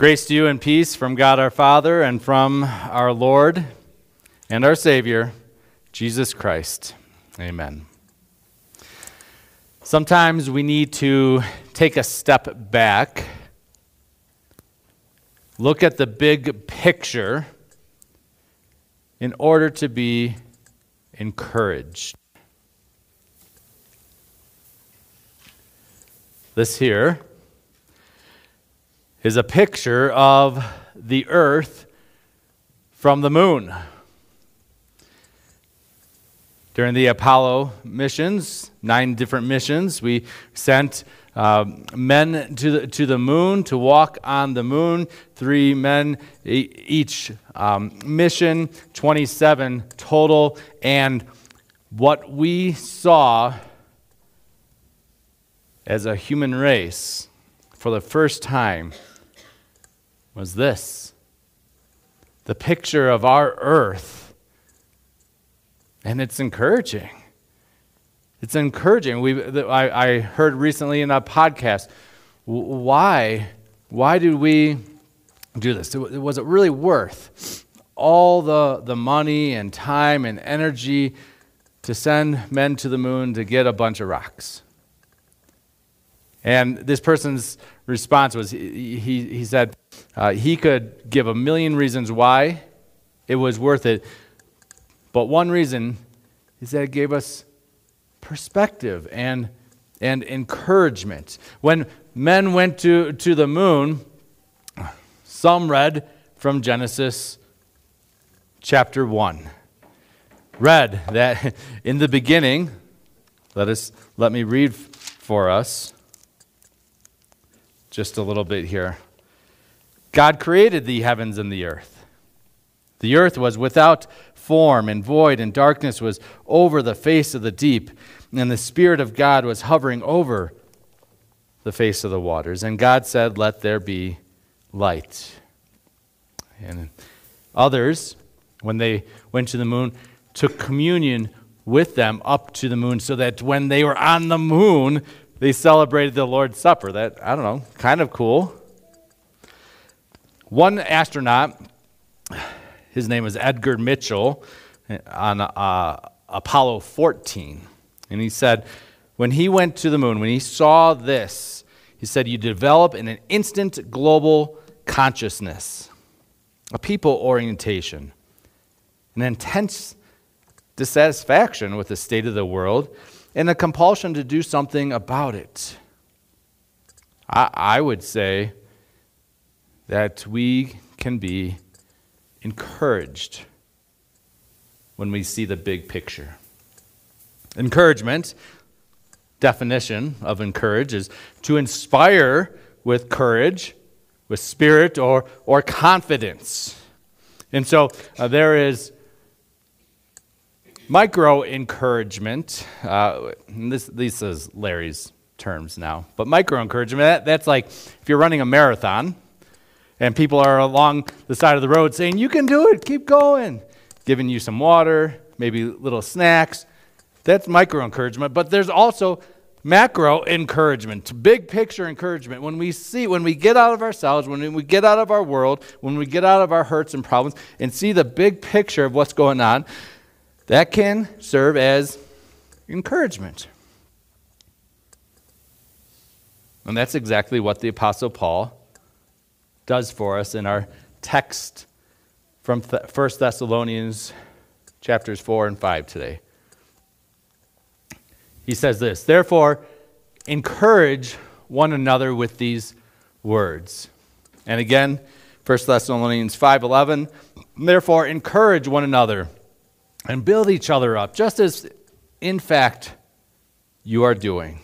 Grace 0.00 0.24
to 0.24 0.34
you 0.34 0.46
and 0.46 0.58
peace 0.58 0.94
from 0.94 1.14
God 1.14 1.38
our 1.38 1.50
Father 1.50 2.00
and 2.00 2.22
from 2.22 2.64
our 2.64 3.12
Lord 3.12 3.66
and 4.48 4.64
our 4.64 4.74
Savior, 4.74 5.32
Jesus 5.92 6.32
Christ. 6.32 6.94
Amen. 7.38 7.84
Sometimes 9.82 10.48
we 10.48 10.62
need 10.62 10.94
to 10.94 11.42
take 11.74 11.98
a 11.98 12.02
step 12.02 12.48
back, 12.70 13.26
look 15.58 15.82
at 15.82 15.98
the 15.98 16.06
big 16.06 16.66
picture 16.66 17.46
in 19.20 19.34
order 19.38 19.68
to 19.68 19.88
be 19.90 20.34
encouraged. 21.12 22.16
This 26.54 26.78
here 26.78 27.20
is 29.22 29.36
a 29.36 29.44
picture 29.44 30.10
of 30.12 30.64
the 30.94 31.26
earth 31.28 31.84
from 32.90 33.20
the 33.20 33.30
moon. 33.30 33.74
During 36.72 36.94
the 36.94 37.06
Apollo 37.06 37.72
missions, 37.84 38.70
nine 38.80 39.14
different 39.14 39.46
missions, 39.46 40.00
we 40.00 40.24
sent 40.54 41.04
uh, 41.36 41.66
men 41.94 42.54
to 42.54 42.70
the, 42.70 42.86
to 42.86 43.04
the 43.04 43.18
moon 43.18 43.62
to 43.64 43.76
walk 43.76 44.16
on 44.24 44.54
the 44.54 44.62
moon. 44.62 45.06
Three 45.34 45.74
men 45.74 46.16
each 46.44 47.30
um, 47.54 47.98
mission, 48.06 48.70
27 48.94 49.84
total. 49.98 50.56
And 50.82 51.26
what 51.90 52.32
we 52.32 52.72
saw 52.72 53.54
as 55.86 56.06
a 56.06 56.16
human 56.16 56.54
race 56.54 57.28
for 57.74 57.90
the 57.90 58.00
first 58.00 58.42
time 58.42 58.92
was 60.34 60.54
this 60.54 61.14
the 62.44 62.54
picture 62.54 63.08
of 63.08 63.24
our 63.24 63.54
earth. 63.60 64.34
And 66.02 66.20
it's 66.20 66.40
encouraging. 66.40 67.10
It's 68.40 68.54
encouraging. 68.54 69.20
We, 69.20 69.40
I, 69.62 70.06
I 70.06 70.20
heard 70.20 70.54
recently 70.54 71.02
in 71.02 71.10
a 71.10 71.20
podcast 71.20 71.88
why, 72.44 73.50
why 73.88 74.18
did 74.18 74.34
we 74.34 74.78
do 75.58 75.74
this? 75.74 75.94
Was 75.94 76.38
it 76.38 76.44
really 76.44 76.70
worth 76.70 77.64
all 77.94 78.42
the, 78.42 78.80
the 78.82 78.96
money 78.96 79.52
and 79.52 79.72
time 79.72 80.24
and 80.24 80.40
energy 80.40 81.14
to 81.82 81.94
send 81.94 82.50
men 82.50 82.76
to 82.76 82.88
the 82.88 82.98
moon 82.98 83.34
to 83.34 83.44
get 83.44 83.66
a 83.66 83.72
bunch 83.72 84.00
of 84.00 84.08
rocks? 84.08 84.62
And 86.42 86.78
this 86.78 87.00
person's 87.00 87.58
response 87.86 88.34
was 88.34 88.50
he, 88.50 88.98
he, 88.98 89.24
he 89.28 89.44
said 89.44 89.76
uh, 90.16 90.32
he 90.32 90.56
could 90.56 91.10
give 91.10 91.26
a 91.26 91.34
million 91.34 91.76
reasons 91.76 92.10
why 92.10 92.62
it 93.28 93.36
was 93.36 93.58
worth 93.58 93.86
it, 93.86 94.04
but 95.12 95.26
one 95.26 95.50
reason 95.50 95.98
is 96.60 96.70
that 96.70 96.82
it 96.82 96.90
gave 96.90 97.12
us 97.12 97.44
perspective 98.20 99.08
and, 99.12 99.50
and 100.00 100.22
encouragement. 100.24 101.38
When 101.60 101.86
men 102.14 102.52
went 102.52 102.78
to, 102.78 103.12
to 103.12 103.34
the 103.34 103.46
moon, 103.46 104.04
some 105.24 105.70
read 105.70 106.08
from 106.36 106.62
Genesis 106.62 107.38
chapter 108.60 109.06
1. 109.06 109.48
Read 110.58 111.00
that 111.12 111.54
in 111.84 111.98
the 111.98 112.08
beginning, 112.08 112.70
let, 113.54 113.68
us, 113.68 113.92
let 114.16 114.32
me 114.32 114.42
read 114.42 114.74
for 114.74 115.50
us 115.50 115.92
just 117.90 118.16
a 118.16 118.22
little 118.22 118.44
bit 118.44 118.66
here. 118.66 118.98
God 120.12 120.40
created 120.40 120.86
the 120.86 121.02
heavens 121.02 121.38
and 121.38 121.52
the 121.52 121.64
earth. 121.64 122.04
The 123.00 123.16
earth 123.16 123.38
was 123.38 123.58
without 123.58 124.06
form 124.34 124.88
and 124.88 125.04
void, 125.04 125.40
and 125.40 125.52
darkness 125.52 126.00
was 126.00 126.20
over 126.46 126.82
the 126.82 126.94
face 126.94 127.34
of 127.34 127.42
the 127.42 127.52
deep, 127.52 127.90
and 128.32 128.50
the 128.50 128.56
Spirit 128.56 129.00
of 129.00 129.14
God 129.14 129.44
was 129.44 129.62
hovering 129.62 130.02
over 130.02 130.52
the 131.62 131.72
face 131.72 132.04
of 132.04 132.10
the 132.10 132.20
waters. 132.20 132.62
And 132.62 132.78
God 132.78 133.06
said, 133.06 133.38
Let 133.38 133.60
there 133.60 133.80
be 133.80 134.18
light. 134.72 135.40
And 136.62 136.90
others, 137.54 138.16
when 138.62 138.78
they 138.78 139.04
went 139.32 139.48
to 139.48 139.56
the 139.56 139.64
moon, 139.64 139.92
took 140.34 140.58
communion 140.58 141.30
with 141.64 141.94
them 141.94 142.20
up 142.24 142.52
to 142.54 142.68
the 142.68 142.76
moon 142.76 143.00
so 143.00 143.16
that 143.16 143.42
when 143.42 143.68
they 143.68 143.84
were 143.84 143.96
on 143.96 144.28
the 144.28 144.38
moon, 144.38 145.02
they 145.40 145.52
celebrated 145.52 146.14
the 146.14 146.26
Lord's 146.26 146.58
Supper. 146.58 146.92
That, 146.92 147.18
I 147.22 147.34
don't 147.34 147.44
know, 147.44 147.64
kind 147.78 148.00
of 148.00 148.10
cool. 148.10 148.54
One 150.44 150.78
astronaut, 150.78 151.60
his 152.90 153.08
name 153.08 153.24
was 153.24 153.36
Edgar 153.36 153.78
Mitchell, 153.78 154.44
on 155.06 155.40
uh, 155.40 156.00
Apollo 156.28 156.80
14. 156.80 157.62
And 158.10 158.20
he 158.20 158.28
said, 158.28 158.66
when 159.16 159.32
he 159.32 159.48
went 159.48 159.76
to 159.76 159.90
the 159.90 159.98
moon, 159.98 160.20
when 160.20 160.28
he 160.28 160.40
saw 160.40 160.94
this, 160.94 161.64
he 161.96 162.06
said, 162.06 162.26
You 162.26 162.38
develop 162.38 162.94
in 162.94 163.08
an 163.08 163.18
instant 163.28 163.90
global 163.90 164.58
consciousness, 164.86 165.90
a 166.72 166.78
people 166.78 167.12
orientation, 167.12 168.12
an 169.14 169.22
intense 169.22 169.94
dissatisfaction 170.76 171.76
with 171.76 171.88
the 171.88 171.96
state 171.96 172.26
of 172.26 172.34
the 172.34 172.44
world 172.44 172.94
and 173.34 173.48
a 173.48 173.54
compulsion 173.54 174.14
to 174.14 174.24
do 174.24 174.42
something 174.42 174.92
about 174.92 175.34
it. 175.34 175.76
I, 177.28 177.50
I 177.52 177.80
would 177.80 178.02
say 178.02 178.52
that 179.88 180.26
we 180.26 180.76
can 180.96 181.18
be 181.18 181.56
encouraged 182.42 183.44
when 184.96 185.10
we 185.10 185.22
see 185.22 185.44
the 185.44 185.56
big 185.56 185.88
picture. 185.88 186.36
Encouragement, 187.56 188.34
definition 189.40 190.14
of 190.22 190.40
encourage, 190.40 190.94
is 190.94 191.10
to 191.42 191.56
inspire 191.56 192.56
with 192.84 193.08
courage, 193.08 193.74
with 194.28 194.40
spirit, 194.40 194.98
or, 194.98 195.24
or 195.46 195.62
confidence. 195.62 196.80
And 197.52 197.66
so 197.66 197.88
uh, 198.18 198.28
there 198.28 198.56
is 198.68 198.92
Micro 200.90 201.44
encouragement, 201.44 202.66
uh, 202.82 203.30
this, 203.48 203.86
this 203.86 204.22
is 204.22 204.52
Larry's 204.56 205.12
terms 205.38 205.78
now, 205.78 206.04
but 206.16 206.26
micro 206.26 206.60
encouragement, 206.60 207.02
that, 207.02 207.24
that's 207.24 207.46
like 207.46 207.66
if 207.66 208.08
you're 208.08 208.18
running 208.18 208.40
a 208.40 208.44
marathon 208.44 209.14
and 210.00 210.16
people 210.16 210.40
are 210.40 210.58
along 210.58 211.08
the 211.28 211.36
side 211.36 211.54
of 211.54 211.62
the 211.62 211.68
road 211.68 211.94
saying, 211.94 212.18
You 212.18 212.28
can 212.28 212.44
do 212.44 212.70
it, 212.70 212.84
keep 212.84 213.06
going, 213.06 213.62
giving 214.04 214.28
you 214.28 214.40
some 214.40 214.58
water, 214.58 215.20
maybe 215.38 215.62
little 215.62 216.02
snacks. 216.02 216.66
That's 217.22 217.46
micro 217.46 217.84
encouragement, 217.84 218.34
but 218.34 218.50
there's 218.50 218.68
also 218.68 219.20
macro 219.62 220.24
encouragement, 220.24 221.22
big 221.22 221.46
picture 221.46 221.86
encouragement. 221.86 222.42
When 222.42 222.58
we 222.58 222.72
see, 222.72 223.06
when 223.06 223.22
we 223.22 223.36
get 223.36 223.56
out 223.56 223.74
of 223.74 223.80
ourselves, 223.80 224.26
when 224.26 224.54
we 224.54 224.64
get 224.64 224.84
out 224.84 224.98
of 224.98 225.12
our 225.12 225.22
world, 225.22 225.62
when 225.82 225.96
we 225.96 226.06
get 226.06 226.24
out 226.24 226.42
of 226.42 226.50
our 226.50 226.64
hurts 226.64 226.94
and 226.94 227.04
problems 227.04 227.36
and 227.60 227.72
see 227.72 227.92
the 227.92 228.04
big 228.04 228.42
picture 228.42 228.84
of 228.84 228.92
what's 228.92 229.12
going 229.12 229.40
on, 229.40 229.64
that 230.50 230.72
can 230.72 231.08
serve 231.20 231.56
as 231.56 231.96
encouragement. 232.68 233.46
And 236.64 236.76
that's 236.76 236.96
exactly 236.96 237.38
what 237.38 237.60
the 237.60 237.68
Apostle 237.68 238.10
Paul 238.10 238.52
does 239.66 239.92
for 239.92 240.18
us 240.18 240.34
in 240.34 240.46
our 240.46 240.66
text 241.02 241.66
from 242.42 242.62
1 242.62 243.10
Thessalonians 243.20 244.12
chapters 244.80 245.20
4 245.20 245.46
and 245.46 245.56
5 245.56 245.86
today. 245.86 246.18
He 248.44 248.56
says 248.56 248.80
this, 248.80 249.04
therefore, 249.04 249.60
encourage 250.26 251.12
one 251.46 251.72
another 251.72 252.12
with 252.12 252.38
these 252.38 252.74
words. 253.22 253.88
And 254.46 254.60
again, 254.60 254.98
1 255.46 255.58
Thessalonians 255.68 256.36
5:11, 256.36 257.08
therefore 257.56 258.04
encourage 258.08 258.66
one 258.66 258.82
another 258.82 259.28
and 260.06 260.24
build 260.24 260.50
each 260.50 260.70
other 260.70 260.96
up, 260.96 261.14
just 261.14 261.40
as, 261.40 261.68
in 262.20 262.38
fact, 262.38 262.94
you 263.84 264.02
are 264.04 264.14
doing. 264.14 264.60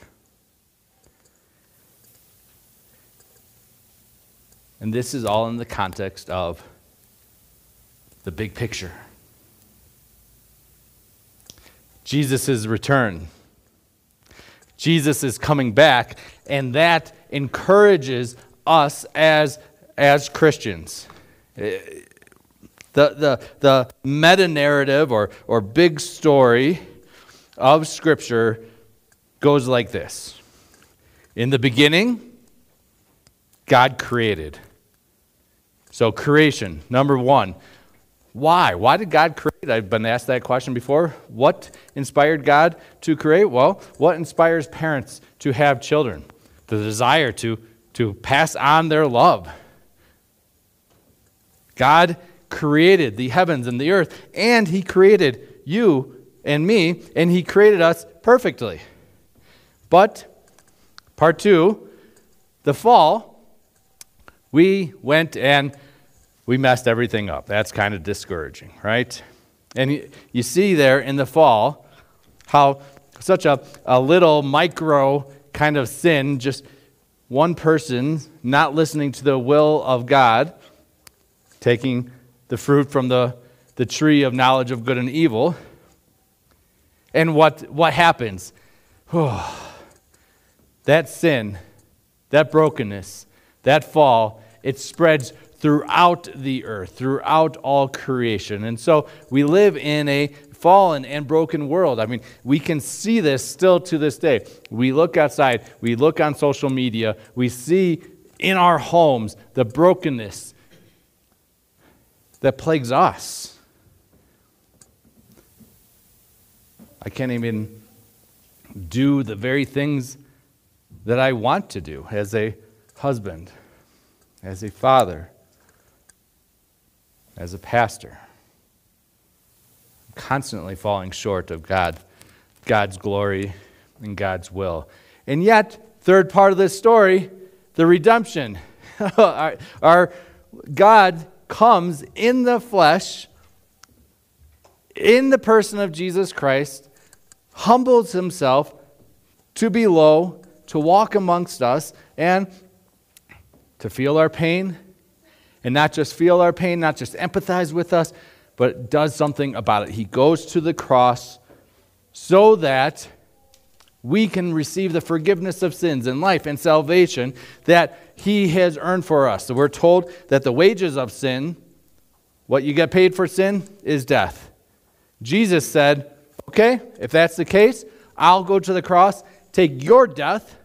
And 4.81 4.93
this 4.93 5.15
is 5.15 5.25
all 5.25 5.49
in 5.49 5.57
the 5.57 5.65
context 5.65 6.31
of 6.31 6.63
the 8.25 8.33
big 8.33 8.55
picture 8.55 8.93
Jesus' 12.07 12.67
return. 12.67 13.27
Jesus 14.77 15.25
is 15.25 15.39
coming 15.39 15.73
back, 15.73 16.19
and 16.47 16.75
that 16.75 17.13
encourages 17.31 18.37
us 18.65 19.05
as, 19.13 19.59
as 19.99 20.29
Christians. 20.29 21.09
The, 22.97 23.11
the, 23.11 23.41
the 23.61 23.91
meta 24.05 24.49
narrative 24.49 25.13
or, 25.13 25.29
or 25.47 25.61
big 25.61 26.01
story 26.01 26.81
of 27.59 27.87
Scripture 27.87 28.65
goes 29.39 29.69
like 29.69 29.91
this 29.91 30.41
In 31.35 31.51
the 31.51 31.59
beginning, 31.59 32.33
God 33.67 33.99
created. 33.99 34.59
So, 35.91 36.11
creation, 36.11 36.81
number 36.89 37.19
one. 37.19 37.55
Why? 38.33 38.75
Why 38.75 38.97
did 38.97 39.11
God 39.11 39.37
create? 39.37 39.69
I've 39.69 39.91
been 39.91 40.07
asked 40.07 40.29
that 40.29 40.43
question 40.43 40.73
before. 40.73 41.09
What 41.29 41.71
inspired 41.95 42.47
God 42.47 42.77
to 43.03 43.15
create? 43.15 43.45
Well, 43.45 43.83
what 43.99 44.17
inspires 44.17 44.69
parents 44.69 45.21
to 45.41 45.53
have 45.53 45.83
children? 45.83 46.25
The 46.69 46.77
desire 46.77 47.33
to, 47.33 47.59
to 47.93 48.15
pass 48.15 48.57
on 48.57 48.89
their 48.89 49.07
love. 49.07 49.51
God 51.75 52.17
created 52.51 53.17
the 53.17 53.29
heavens 53.29 53.67
and 53.67 53.81
the 53.81 53.91
earth, 53.91 54.29
and 54.35 54.69
He 54.69 54.83
created 54.83 55.61
you 55.65 56.25
and 56.45 56.67
me, 56.67 57.03
and 57.15 57.31
He 57.31 57.43
created 57.43 57.81
us 57.81 58.07
perfectly. 58.23 58.81
But, 59.91 60.27
part 61.17 61.39
two, 61.39 61.89
the 62.63 62.75
fall, 62.75 63.41
we 64.53 64.95
went 65.03 65.37
and 65.37 65.77
we 66.47 66.57
messed 66.57 66.89
everything 66.89 67.29
up. 67.29 67.47
That's 67.47 67.73
kind 67.73 67.95
of 67.95 68.03
discouraging, 68.03 68.73
right? 68.83 69.21
And 69.75 70.09
you 70.33 70.43
see 70.43 70.75
there 70.75 71.01
in 71.01 71.17
the 71.17 71.27
fall 71.27 71.87
how 72.47 72.81
such 73.21 73.45
a, 73.45 73.63
a 73.85 74.01
little 74.01 74.43
micro 74.43 75.31
kind 75.53 75.77
of 75.77 75.89
sin, 75.89 76.39
just 76.39 76.65
one 77.29 77.55
person 77.55 78.21
not 78.43 78.75
listening 78.75 79.13
to 79.13 79.25
the 79.25 79.39
will 79.39 79.83
of 79.83 80.07
God, 80.07 80.55
taking 81.61 82.11
the 82.49 82.57
fruit 82.57 82.91
from 82.91 83.09
the, 83.09 83.37
the 83.77 83.87
tree 83.87 84.23
of 84.23 84.35
knowledge 84.35 84.71
of 84.71 84.85
good 84.85 84.99
and 84.99 85.11
evil. 85.11 85.55
And 87.13 87.35
what, 87.35 87.71
what 87.71 87.93
happens? 87.93 88.53
that 90.85 91.09
sin, 91.09 91.59
that 92.31 92.51
brokenness, 92.51 93.27
that 93.63 93.85
fall, 93.85 94.43
it 94.63 94.79
spreads 94.79 95.33
throughout 95.59 96.29
the 96.35 96.65
earth, 96.65 96.97
throughout 96.97 97.57
all 97.59 97.89
creation. 97.89 98.65
And 98.65 98.79
so 98.79 99.09
we 99.31 99.45
live 99.45 99.77
in 99.77 100.09
a 100.09 100.29
fallen 100.53 101.05
and 101.05 101.27
broken 101.27 101.69
world. 101.69 102.01
I 102.01 102.07
mean, 102.07 102.21
we 102.45 102.59
can 102.59 102.81
see 102.81 103.21
this 103.21 103.45
still 103.45 103.81
to 103.81 103.99
this 103.99 104.19
day. 104.19 104.47
We 104.71 104.93
look 104.93 105.17
outside, 105.17 105.63
we 105.81 105.97
look 105.97 106.21
on 106.21 106.35
social 106.35 106.71
media, 106.71 107.17
we 107.35 107.49
see 107.49 108.03
in 108.39 108.57
our 108.57 108.79
homes 108.79 109.37
the 109.55 109.65
brokenness 109.65 110.55
that 112.41 112.59
plagues 112.59 112.93
us. 112.93 113.59
I 117.03 117.09
can't 117.09 117.33
even 117.33 117.83
do 118.89 119.23
the 119.23 119.37
very 119.37 119.65
things 119.65 120.19
that 121.05 121.19
I 121.19 121.33
want 121.33 121.71
to 121.71 121.81
do 121.81 122.07
as 122.11 122.35
a 122.35 122.55
husband, 122.97 123.51
as 124.43 124.63
a 124.63 124.71
father, 124.71 125.31
as 127.37 127.55
a 127.55 127.59
pastor. 127.59 128.19
I'm 130.09 130.15
constantly 130.15 130.75
falling 130.75 131.13
short 131.13 131.51
of 131.51 131.63
God, 131.63 131.97
God's 132.65 132.99
glory 132.99 133.53
and 134.03 134.17
God's 134.17 134.51
will. 134.51 134.89
And 135.27 135.43
yet, 135.45 135.99
third 136.01 136.29
part 136.29 136.53
of 136.53 136.59
this 136.59 136.77
story, 136.77 137.31
the 137.75 137.87
redemption. 137.87 138.59
our, 139.17 139.57
our 139.83 140.13
God 140.75 141.27
comes 141.49 142.05
in 142.15 142.45
the 142.45 142.61
flesh, 142.61 143.29
in 144.95 145.31
the 145.31 145.39
person 145.39 145.79
of 145.79 145.93
Jesus 145.93 146.33
Christ, 146.33 146.89
humbles 147.53 148.13
himself 148.13 148.75
to 149.55 149.71
be 149.71 149.87
low, 149.87 150.43
to 150.67 150.79
walk 150.79 151.15
amongst 151.15 151.63
us, 151.63 151.93
and 152.17 152.51
to 153.79 153.91
feel 153.91 154.17
our 154.19 154.31
pain 154.31 154.77
and 155.67 155.75
not 155.75 155.93
just 155.93 156.15
feel 156.15 156.41
our 156.41 156.53
pain, 156.53 156.79
not 156.79 156.97
just 156.97 157.15
empathize 157.15 157.73
with 157.73 157.93
us, 157.93 158.13
but 158.55 158.89
does 158.89 159.17
something 159.17 159.57
about 159.57 159.89
it. 159.89 159.95
He 159.95 160.05
goes 160.05 160.47
to 160.47 160.61
the 160.61 160.73
cross 160.73 161.41
so 162.13 162.55
that 162.57 163.09
we 164.03 164.29
can 164.29 164.55
receive 164.55 164.93
the 164.93 165.01
forgiveness 165.01 165.63
of 165.63 165.75
sins 165.75 166.07
and 166.07 166.21
life 166.21 166.47
and 166.47 166.59
salvation 166.59 167.35
that 167.65 167.99
he 168.15 168.49
has 168.49 168.79
earned 168.79 169.05
for 169.05 169.29
us. 169.29 169.47
So 169.47 169.55
we're 169.55 169.69
told 169.69 170.13
that 170.29 170.43
the 170.43 170.53
wages 170.53 170.97
of 170.97 171.11
sin, 171.11 171.57
what 172.47 172.63
you 172.63 172.73
get 172.73 172.91
paid 172.91 173.15
for 173.15 173.27
sin, 173.27 173.65
is 173.83 174.05
death. 174.05 174.51
Jesus 175.23 175.71
said, 175.71 176.13
Okay, 176.49 176.81
if 177.01 177.11
that's 177.11 177.37
the 177.37 177.45
case, 177.45 177.85
I'll 178.17 178.45
go 178.45 178.61
to 178.61 178.73
the 178.73 178.83
cross, 178.83 179.25
take 179.51 179.83
your 179.83 180.07
death 180.07 180.57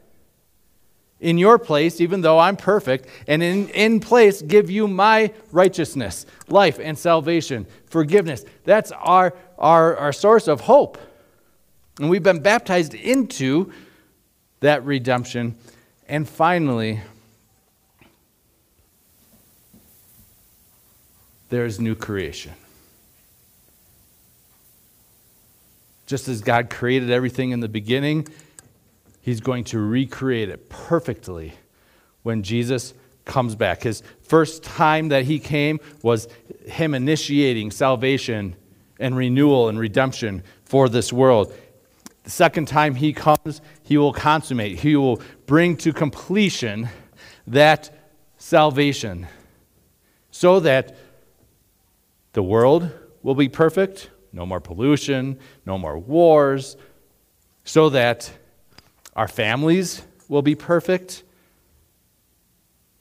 in 1.20 1.38
your 1.38 1.58
place, 1.58 2.02
even 2.02 2.22
though 2.22 2.40
I'm 2.40 2.58
perfect, 2.58 3.08
and 3.28 3.42
in, 3.42 3.70
in 3.70 4.00
place 4.00 4.42
give 4.42 4.70
you 4.70 4.88
my 4.88 5.32
righteousness, 5.52 6.26
life, 6.48 6.80
and 6.82 6.98
salvation, 6.98 7.68
forgiveness. 7.86 8.44
That's 8.66 8.92
our, 8.92 9.36
our, 9.58 9.96
our 9.98 10.14
source 10.14 10.48
of 10.48 10.62
hope. 10.62 10.98
And 12.02 12.10
we've 12.10 12.24
been 12.24 12.40
baptized 12.40 12.96
into 12.96 13.72
that 14.62 14.84
redemption. 14.84 15.56
And 16.08 16.28
finally, 16.28 17.00
there's 21.50 21.80
new 21.80 21.94
creation. 21.94 22.54
Just 26.08 26.28
as 26.28 26.42
God 26.42 26.72
created 26.72 27.12
everything 27.12 27.52
in 27.52 27.60
the 27.60 27.70
beginning, 27.70 28.28
He's 29.22 29.40
going 29.40 29.66
to 29.66 29.80
recreate 29.80 30.50
it 30.50 30.70
perfectly 30.70 31.54
when 32.24 32.42
Jesus 32.42 32.96
comes 33.26 33.56
back. 33.56 33.84
His 33.84 34.02
first 34.24 34.64
time 34.64 35.10
that 35.10 35.26
he 35.26 35.38
came 35.38 35.80
was 36.02 36.28
him 36.66 36.96
initiating 36.96 37.70
salvation 37.70 38.56
and 39.00 39.16
renewal 39.16 39.70
and 39.70 39.78
redemption 39.78 40.42
for 40.66 40.90
this 40.90 41.14
world. 41.14 41.54
The 42.24 42.30
second 42.30 42.68
time 42.68 42.96
he 42.96 43.14
comes, 43.14 43.62
he 43.84 43.98
will 43.98 44.14
consummate, 44.14 44.80
he 44.80 44.96
will 44.96 45.22
bring 45.46 45.76
to 45.78 45.92
completion 45.92 46.90
that 47.48 47.90
salvation 48.38 49.28
so 50.30 50.60
that 50.60 50.96
the 52.34 52.44
world 52.44 52.92
will 53.24 53.36
be 53.36 53.50
perfect, 53.50 54.10
no 54.32 54.46
more 54.46 54.60
pollution, 54.60 55.40
no 55.66 55.78
more 55.78 55.98
wars, 55.98 56.78
so 57.64 57.90
that 57.90 58.32
our 59.16 59.28
families 59.28 60.04
will 60.30 60.42
be 60.42 60.56
perfect. 60.56 61.24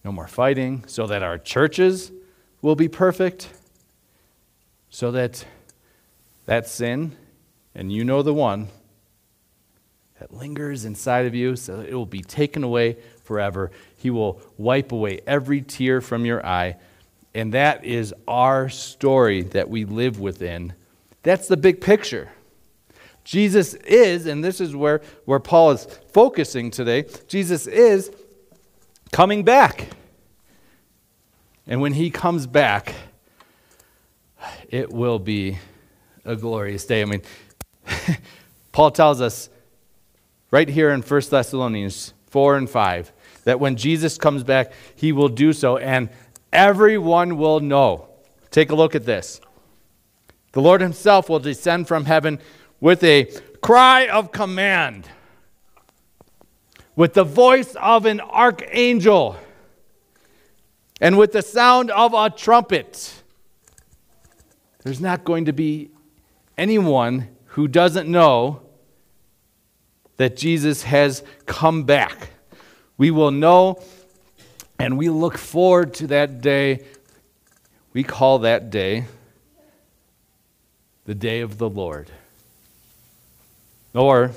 No 0.05 0.13
more 0.13 0.27
fighting. 0.27 0.85
So 0.87 1.07
that 1.07 1.23
our 1.23 1.39
churches 1.39 2.11
will 2.63 2.75
be 2.75 2.89
perfect. 2.89 3.49
So 4.91 5.13
that 5.13 5.45
that 6.47 6.67
sin, 6.67 7.17
and 7.75 7.93
you 7.93 8.05
know 8.05 8.23
the 8.23 8.35
one, 8.35 8.69
that 10.21 10.35
lingers 10.35 10.85
inside 10.85 11.25
of 11.25 11.35
you, 11.35 11.57
so 11.57 11.81
it 11.81 11.95
will 11.95 12.05
be 12.05 12.21
taken 12.21 12.63
away 12.63 12.99
forever. 13.25 13.71
He 13.97 14.11
will 14.11 14.41
wipe 14.59 14.93
away 14.93 15.21
every 15.27 15.63
tear 15.63 16.03
from 16.03 16.27
your 16.27 16.45
eye. 16.45 16.77
And 17.35 17.55
that 17.55 17.87
is 17.87 18.13
our 18.29 18.69
story 18.69 19.43
that 19.43 19.71
we 19.71 19.87
live 19.87 20.21
within. 20.21 20.75
That's 21.23 21.49
the 21.49 21.57
big 21.57 21.81
picture. 21.81 22.29
Jesus 23.25 23.73
is, 23.75 24.27
and 24.27 24.45
this 24.45 24.61
is 24.61 24.77
where, 24.77 25.01
where 25.25 25.41
Paul 25.41 25.71
is 25.71 25.87
focusing 26.13 26.71
today, 26.71 27.07
Jesus 27.27 27.67
is 27.67 28.11
coming 29.13 29.43
back. 29.43 29.89
And 31.67 31.81
when 31.81 31.95
he 31.95 32.11
comes 32.11 32.47
back, 32.47 32.95
it 34.69 34.93
will 34.93 35.19
be 35.19 35.59
a 36.27 36.37
glorious 36.37 36.85
day. 36.85 37.01
I 37.01 37.05
mean, 37.07 37.23
Paul 38.73 38.91
tells 38.91 39.23
us 39.23 39.49
right 40.51 40.69
here 40.69 40.91
in 40.91 41.03
1 41.03 41.23
Thessalonians 41.31 42.15
4 42.27 42.57
and 42.57 42.71
5 42.71 43.13
that 43.45 43.61
when 43.61 43.77
Jesus 43.77 44.19
comes 44.19 44.45
back, 44.45 44.73
he 44.95 45.13
will 45.13 45.29
do 45.29 45.53
so, 45.53 45.77
and 45.77 46.11
everyone 46.53 47.37
will 47.37 47.61
know. 47.61 48.09
Take 48.51 48.71
a 48.71 48.75
look 48.75 48.95
at 48.95 49.07
this. 49.07 49.41
The 50.53 50.61
Lord 50.61 50.81
himself 50.81 51.29
will 51.29 51.39
descend 51.39 51.89
from 51.89 52.05
heaven 52.05 52.41
with 52.81 53.03
a 53.05 53.25
cry 53.63 54.09
of 54.09 54.33
command, 54.33 55.09
with 56.97 57.15
the 57.15 57.25
voice 57.25 57.75
of 57.77 58.05
an 58.05 58.21
archangel, 58.21 59.37
and 61.01 61.17
with 61.17 61.33
the 61.33 61.43
sound 61.43 61.91
of 61.91 62.13
a 62.13 62.31
trumpet. 62.31 63.23
There's 64.83 65.01
not 65.01 65.25
going 65.25 65.45
to 65.45 65.53
be 65.53 65.91
anyone 66.59 67.29
who 67.47 67.69
doesn't 67.69 68.09
know 68.09 68.63
that 70.21 70.37
Jesus 70.37 70.83
has 70.83 71.23
come 71.47 71.85
back. 71.85 72.29
We 72.99 73.11
will 73.11 73.31
know 73.31 73.83
and 74.79 74.99
we 74.99 75.09
look 75.09 75.39
forward 75.39 75.95
to 75.95 76.09
that 76.09 76.43
day. 76.43 76.85
We 77.95 78.03
call 78.03 78.41
that 78.41 78.69
day 78.69 79.07
the 81.07 81.15
day 81.15 81.41
of 81.41 81.57
the 81.57 81.71
Lord 81.71 82.11
or 83.95 84.33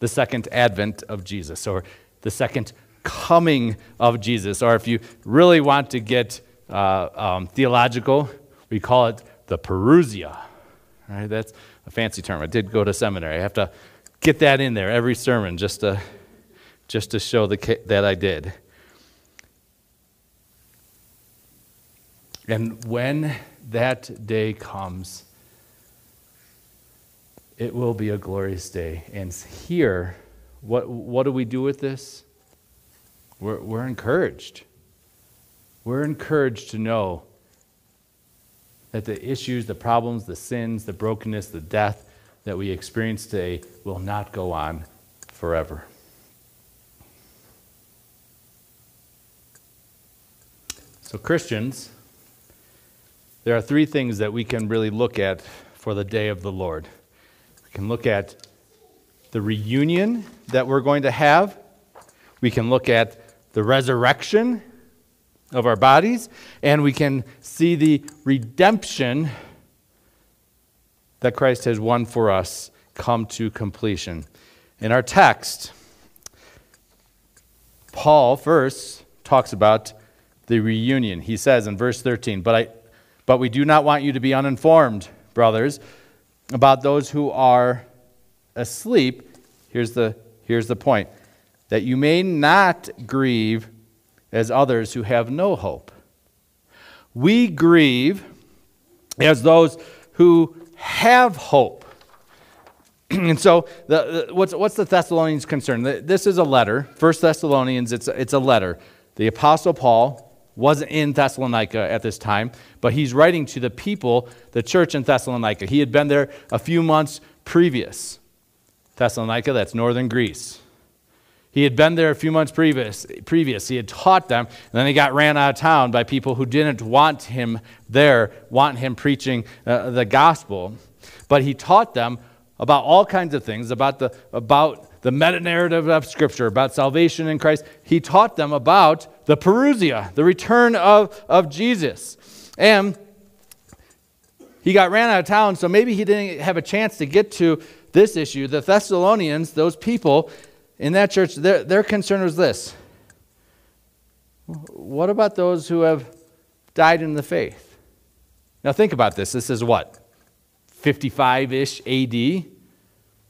the 0.00 0.08
second 0.08 0.48
advent 0.50 1.04
of 1.04 1.22
Jesus, 1.22 1.64
or 1.68 1.84
the 2.22 2.32
second 2.32 2.72
coming 3.04 3.76
of 4.00 4.18
Jesus. 4.20 4.60
Or 4.60 4.74
if 4.74 4.88
you 4.88 4.98
really 5.24 5.60
want 5.60 5.90
to 5.90 6.00
get 6.00 6.40
uh, 6.68 7.10
um, 7.14 7.46
theological, 7.46 8.28
we 8.70 8.80
call 8.80 9.06
it 9.06 9.22
the 9.46 9.56
Parousia. 9.56 10.36
Right? 11.08 11.28
That's 11.28 11.52
a 11.86 11.92
fancy 11.92 12.22
term. 12.22 12.42
I 12.42 12.46
did 12.46 12.72
go 12.72 12.82
to 12.82 12.92
seminary. 12.92 13.36
I 13.36 13.40
have 13.40 13.54
to 13.54 13.70
get 14.20 14.38
that 14.40 14.60
in 14.60 14.74
there 14.74 14.90
every 14.90 15.14
sermon 15.14 15.56
just 15.56 15.80
to, 15.80 16.00
just 16.88 17.10
to 17.12 17.18
show 17.18 17.46
the, 17.46 17.80
that 17.86 18.04
I 18.04 18.14
did. 18.14 18.52
And 22.48 22.84
when 22.84 23.34
that 23.70 24.26
day 24.26 24.52
comes, 24.52 25.24
it 27.58 27.74
will 27.74 27.94
be 27.94 28.10
a 28.10 28.18
glorious 28.18 28.70
day. 28.70 29.04
And 29.12 29.32
here, 29.32 30.16
what, 30.60 30.88
what 30.88 31.24
do 31.24 31.32
we 31.32 31.44
do 31.44 31.62
with 31.62 31.80
this? 31.80 32.22
We're, 33.40 33.60
we're 33.60 33.86
encouraged. 33.86 34.62
We're 35.84 36.02
encouraged 36.02 36.70
to 36.70 36.78
know 36.78 37.22
that 38.92 39.04
the 39.04 39.24
issues, 39.24 39.66
the 39.66 39.74
problems, 39.74 40.24
the 40.24 40.36
sins, 40.36 40.84
the 40.84 40.92
brokenness, 40.92 41.48
the 41.48 41.60
death 41.60 42.05
that 42.46 42.56
we 42.56 42.70
experience 42.70 43.26
today 43.26 43.60
will 43.82 43.98
not 43.98 44.30
go 44.30 44.52
on 44.52 44.84
forever. 45.32 45.82
So, 51.02 51.18
Christians, 51.18 51.90
there 53.42 53.56
are 53.56 53.60
three 53.60 53.84
things 53.84 54.18
that 54.18 54.32
we 54.32 54.44
can 54.44 54.68
really 54.68 54.90
look 54.90 55.18
at 55.18 55.40
for 55.74 55.92
the 55.92 56.04
day 56.04 56.28
of 56.28 56.42
the 56.42 56.52
Lord. 56.52 56.86
We 57.64 57.70
can 57.72 57.88
look 57.88 58.06
at 58.06 58.46
the 59.32 59.40
reunion 59.40 60.24
that 60.46 60.68
we're 60.68 60.80
going 60.80 61.02
to 61.02 61.10
have, 61.10 61.58
we 62.40 62.52
can 62.52 62.70
look 62.70 62.88
at 62.88 63.34
the 63.54 63.64
resurrection 63.64 64.62
of 65.50 65.66
our 65.66 65.76
bodies, 65.76 66.28
and 66.62 66.84
we 66.84 66.92
can 66.92 67.24
see 67.40 67.74
the 67.74 68.04
redemption 68.22 69.30
that 71.20 71.34
Christ 71.34 71.64
has 71.64 71.80
won 71.80 72.04
for 72.04 72.30
us 72.30 72.70
come 72.94 73.26
to 73.26 73.50
completion. 73.50 74.24
In 74.80 74.92
our 74.92 75.02
text, 75.02 75.72
Paul 77.92 78.36
first 78.36 79.04
talks 79.24 79.52
about 79.52 79.92
the 80.46 80.60
reunion. 80.60 81.20
He 81.20 81.36
says 81.36 81.66
in 81.66 81.76
verse 81.76 82.02
13, 82.02 82.42
But 82.42 82.54
I 82.54 82.68
but 83.26 83.38
we 83.38 83.48
do 83.48 83.64
not 83.64 83.84
want 83.84 84.04
you 84.04 84.12
to 84.12 84.20
be 84.20 84.32
uninformed, 84.32 85.08
brothers, 85.34 85.80
about 86.52 86.82
those 86.82 87.10
who 87.10 87.30
are 87.30 87.84
asleep. 88.54 89.36
Here's 89.68 89.92
the, 89.92 90.16
here's 90.44 90.68
the 90.68 90.76
point 90.76 91.08
that 91.68 91.82
you 91.82 91.96
may 91.96 92.22
not 92.22 92.88
grieve 93.04 93.68
as 94.30 94.52
others 94.52 94.92
who 94.92 95.02
have 95.02 95.28
no 95.28 95.56
hope. 95.56 95.90
We 97.12 97.48
grieve 97.48 98.24
as 99.18 99.42
those 99.42 99.76
who 100.12 100.54
have 100.76 101.36
hope. 101.36 101.84
and 103.10 103.38
so, 103.38 103.68
the, 103.86 104.26
the, 104.28 104.34
what's, 104.34 104.54
what's 104.54 104.76
the 104.76 104.84
Thessalonians' 104.84 105.46
concern? 105.46 105.82
This 105.82 106.26
is 106.26 106.38
a 106.38 106.44
letter. 106.44 106.88
First 106.96 107.20
Thessalonians, 107.20 107.92
it's, 107.92 108.08
it's 108.08 108.32
a 108.32 108.38
letter. 108.38 108.78
The 109.16 109.26
Apostle 109.26 109.74
Paul 109.74 110.22
wasn't 110.56 110.90
in 110.90 111.12
Thessalonica 111.12 111.78
at 111.78 112.02
this 112.02 112.18
time, 112.18 112.50
but 112.80 112.94
he's 112.94 113.12
writing 113.12 113.44
to 113.46 113.60
the 113.60 113.70
people, 113.70 114.28
the 114.52 114.62
church 114.62 114.94
in 114.94 115.02
Thessalonica. 115.02 115.66
He 115.66 115.80
had 115.80 115.92
been 115.92 116.08
there 116.08 116.30
a 116.50 116.58
few 116.58 116.82
months 116.82 117.20
previous. 117.44 118.18
Thessalonica, 118.96 119.52
that's 119.52 119.74
northern 119.74 120.08
Greece. 120.08 120.60
He 121.56 121.62
had 121.62 121.74
been 121.74 121.94
there 121.94 122.10
a 122.10 122.14
few 122.14 122.32
months 122.32 122.52
previous. 122.52 123.06
previous. 123.24 123.66
He 123.66 123.76
had 123.76 123.88
taught 123.88 124.28
them, 124.28 124.44
and 124.46 124.72
then 124.72 124.86
he 124.86 124.92
got 124.92 125.14
ran 125.14 125.38
out 125.38 125.54
of 125.54 125.56
town 125.56 125.90
by 125.90 126.04
people 126.04 126.34
who 126.34 126.44
didn't 126.44 126.82
want 126.82 127.22
him 127.22 127.60
there, 127.88 128.30
want 128.50 128.76
him 128.76 128.94
preaching 128.94 129.46
uh, 129.64 129.88
the 129.88 130.04
gospel. 130.04 130.74
But 131.28 131.44
he 131.44 131.54
taught 131.54 131.94
them 131.94 132.18
about 132.60 132.84
all 132.84 133.06
kinds 133.06 133.32
of 133.32 133.42
things, 133.42 133.70
about 133.70 133.98
the, 133.98 134.14
about 134.34 135.00
the 135.00 135.10
meta 135.10 135.40
narrative 135.40 135.88
of 135.88 136.04
Scripture, 136.04 136.44
about 136.44 136.74
salvation 136.74 137.26
in 137.26 137.38
Christ. 137.38 137.64
He 137.82 138.00
taught 138.00 138.36
them 138.36 138.52
about 138.52 139.24
the 139.24 139.38
Parousia, 139.38 140.14
the 140.14 140.24
return 140.24 140.76
of, 140.76 141.24
of 141.26 141.48
Jesus. 141.48 142.52
And 142.58 142.98
he 144.62 144.74
got 144.74 144.90
ran 144.90 145.08
out 145.08 145.20
of 145.20 145.24
town, 145.24 145.56
so 145.56 145.68
maybe 145.68 145.94
he 145.94 146.04
didn't 146.04 146.42
have 146.42 146.58
a 146.58 146.62
chance 146.62 146.98
to 146.98 147.06
get 147.06 147.32
to 147.32 147.62
this 147.92 148.14
issue. 148.14 148.46
The 148.46 148.60
Thessalonians, 148.60 149.52
those 149.52 149.74
people 149.74 150.30
in 150.78 150.92
that 150.92 151.10
church, 151.10 151.34
their, 151.36 151.64
their 151.64 151.82
concern 151.82 152.22
was 152.22 152.36
this 152.36 152.74
What 154.46 155.10
about 155.10 155.34
those 155.34 155.68
who 155.68 155.80
have 155.82 156.14
died 156.74 157.02
in 157.02 157.14
the 157.14 157.22
faith? 157.22 157.78
Now, 158.62 158.72
think 158.72 158.92
about 158.92 159.16
this. 159.16 159.32
This 159.32 159.48
is 159.48 159.62
what? 159.62 159.98
55 160.68 161.52
ish 161.52 161.80
AD? 161.86 162.44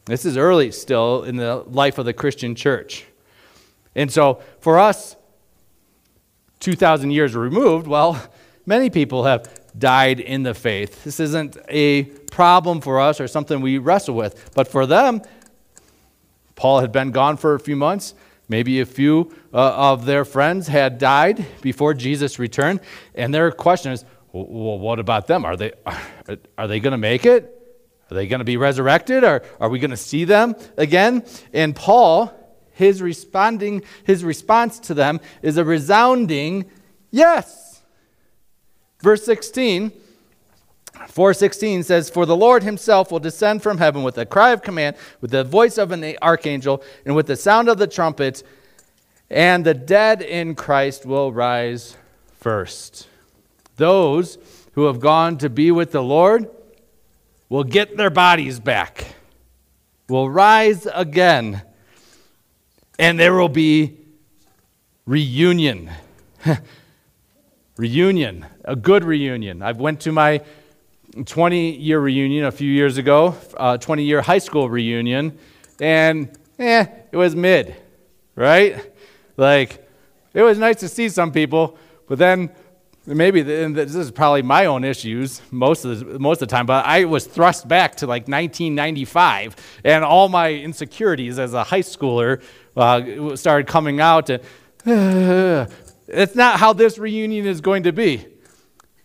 This 0.07 0.25
is 0.25 0.37
early 0.37 0.71
still 0.71 1.25
in 1.25 1.37
the 1.37 1.57
life 1.67 1.99
of 1.99 2.05
the 2.05 2.13
Christian 2.13 2.55
church. 2.55 3.05
And 3.95 4.11
so, 4.11 4.41
for 4.61 4.79
us, 4.79 5.17
2,000 6.61 7.11
years 7.11 7.35
removed, 7.35 7.87
well, 7.87 8.21
many 8.67 8.89
people 8.89 9.25
have 9.25 9.49
died 9.79 10.21
in 10.21 10.43
the 10.43 10.55
faith. 10.55 11.05
This 11.05 11.21
isn't 11.21 11.57
a 11.69 12.05
problem 12.31 12.81
for 12.81 13.01
us 13.01 13.21
or 13.21 13.29
something 13.29 13.61
we 13.61 13.79
wrestle 13.79 14.15
with. 14.15 14.53
But 14.55 14.69
for 14.69 14.87
them, 14.87 15.23
Paul 16.57 16.81
had 16.81 16.91
been 16.91 17.13
gone 17.13 17.37
for 17.37 17.55
a 17.55 17.61
few 17.61 17.77
months. 17.77 18.15
Maybe 18.49 18.81
a 18.81 18.87
few 18.87 19.33
uh, 19.53 19.93
of 19.93 20.05
their 20.05 20.25
friends 20.25 20.69
had 20.69 20.99
died 20.99 21.45
before 21.63 21.95
Jesus 21.95 22.39
returned. 22.39 22.81
And 23.15 23.33
their 23.33 23.51
question 23.53 23.93
is, 23.93 24.05
well, 24.33 24.79
what 24.79 24.99
about 24.99 25.27
them? 25.27 25.45
Are 25.45 25.57
they, 25.57 25.73
are, 25.85 26.01
are 26.59 26.69
they 26.69 26.81
going 26.81 26.93
to 26.93 26.99
make 26.99 27.25
it? 27.25 27.53
Are 28.11 28.15
they 28.15 28.27
going 28.27 28.39
to 28.41 28.45
be 28.45 28.57
resurrected? 28.57 29.25
Or 29.25 29.43
are 29.61 29.69
we 29.69 29.79
going 29.79 29.91
to 29.91 29.97
see 29.97 30.25
them 30.25 30.57
again? 30.77 31.25
And 31.53 31.75
Paul 31.75 32.33
his 32.77 33.01
responding 33.01 33.83
his 34.05 34.23
response 34.23 34.79
to 34.79 34.93
them 34.93 35.19
is 35.41 35.57
a 35.57 35.65
resounding 35.65 36.71
yes. 37.11 37.83
Verse 39.03 39.25
16 39.25 39.93
416 41.09 41.83
says 41.83 42.11
for 42.11 42.27
the 42.27 42.37
Lord 42.37 42.63
himself 42.63 43.11
will 43.11 43.19
descend 43.19 43.63
from 43.63 43.79
heaven 43.79 44.03
with 44.03 44.19
a 44.19 44.27
cry 44.27 44.51
of 44.51 44.63
command 44.63 44.97
with 45.21 45.31
the 45.31 45.45
voice 45.45 45.79
of 45.79 45.93
an 45.93 46.17
archangel 46.23 46.83
and 47.05 47.15
with 47.15 47.27
the 47.27 47.37
sound 47.37 47.69
of 47.69 47.79
the 47.79 47.87
trumpet 47.87 48.43
and 49.31 49.65
the 49.65 49.75
dead 49.75 50.23
in 50.23 50.55
Christ 50.55 51.05
will 51.05 51.33
rise 51.33 51.97
first. 52.33 53.09
Those 53.77 54.39
who 54.73 54.85
have 54.85 55.01
gone 55.01 55.39
to 55.39 55.51
be 55.51 55.71
with 55.71 55.93
the 55.93 56.03
Lord 56.03 56.49
will 57.49 57.65
get 57.65 57.97
their 57.97 58.11
bodies 58.11 58.61
back, 58.61 59.15
will 60.09 60.29
rise 60.29 60.87
again 60.95 61.63
and 62.99 63.19
there 63.19 63.35
will 63.35 63.49
be 63.49 63.99
reunion. 65.07 65.91
reunion, 67.77 68.47
a 68.65 68.77
good 68.77 69.05
reunion. 69.05 69.63
I've 69.63 69.79
went 69.79 70.01
to 70.01 70.13
my 70.13 70.41
20 71.25 71.77
year 71.77 72.01
reunion 72.01 72.45
a 72.45 72.53
few 72.53 72.71
years 72.71 72.99
ago, 72.99 73.35
uh, 73.57 73.79
20 73.79 74.05
year 74.05 74.21
high 74.21 74.39
school 74.39 74.69
reunion, 74.69 75.39
and 75.81 76.31
eh, 76.59 76.87
it 77.11 77.17
was 77.17 77.35
mid, 77.35 77.77
right? 78.35 78.91
Like, 79.37 79.87
it 80.35 80.43
was 80.43 80.59
nice 80.59 80.77
to 80.81 80.89
see 80.89 81.09
some 81.09 81.33
people, 81.33 81.79
but 82.09 82.19
then 82.19 82.51
maybe 83.07 83.43
this 83.43 83.95
is 83.95 84.11
probably 84.11 84.43
my 84.43 84.67
own 84.67 84.85
issues 84.85 85.41
most 85.51 85.85
of 85.85 85.99
the, 85.99 86.19
most 86.19 86.43
of 86.43 86.49
the 86.49 86.55
time, 86.55 86.67
but 86.67 86.85
I 86.85 87.05
was 87.05 87.27
thrust 87.27 87.69
back 87.69 87.97
to 87.97 88.07
like 88.07 88.23
1995, 88.23 89.57
and 89.85 90.05
all 90.05 90.29
my 90.29 90.53
insecurities 90.53 91.39
as 91.39 91.55
a 91.55 91.65
high 91.65 91.81
schooler 91.81 92.43
uh, 92.77 93.37
started 93.37 93.67
coming 93.67 94.01
out. 94.01 94.31
And, 94.31 94.43
uh, 94.87 95.67
it's 96.09 96.35
not 96.35 96.59
how 96.59 96.73
this 96.73 96.99
reunion 96.99 97.47
is 97.47 97.61
going 97.61 97.85
to 97.85 97.93
be. 97.93 98.27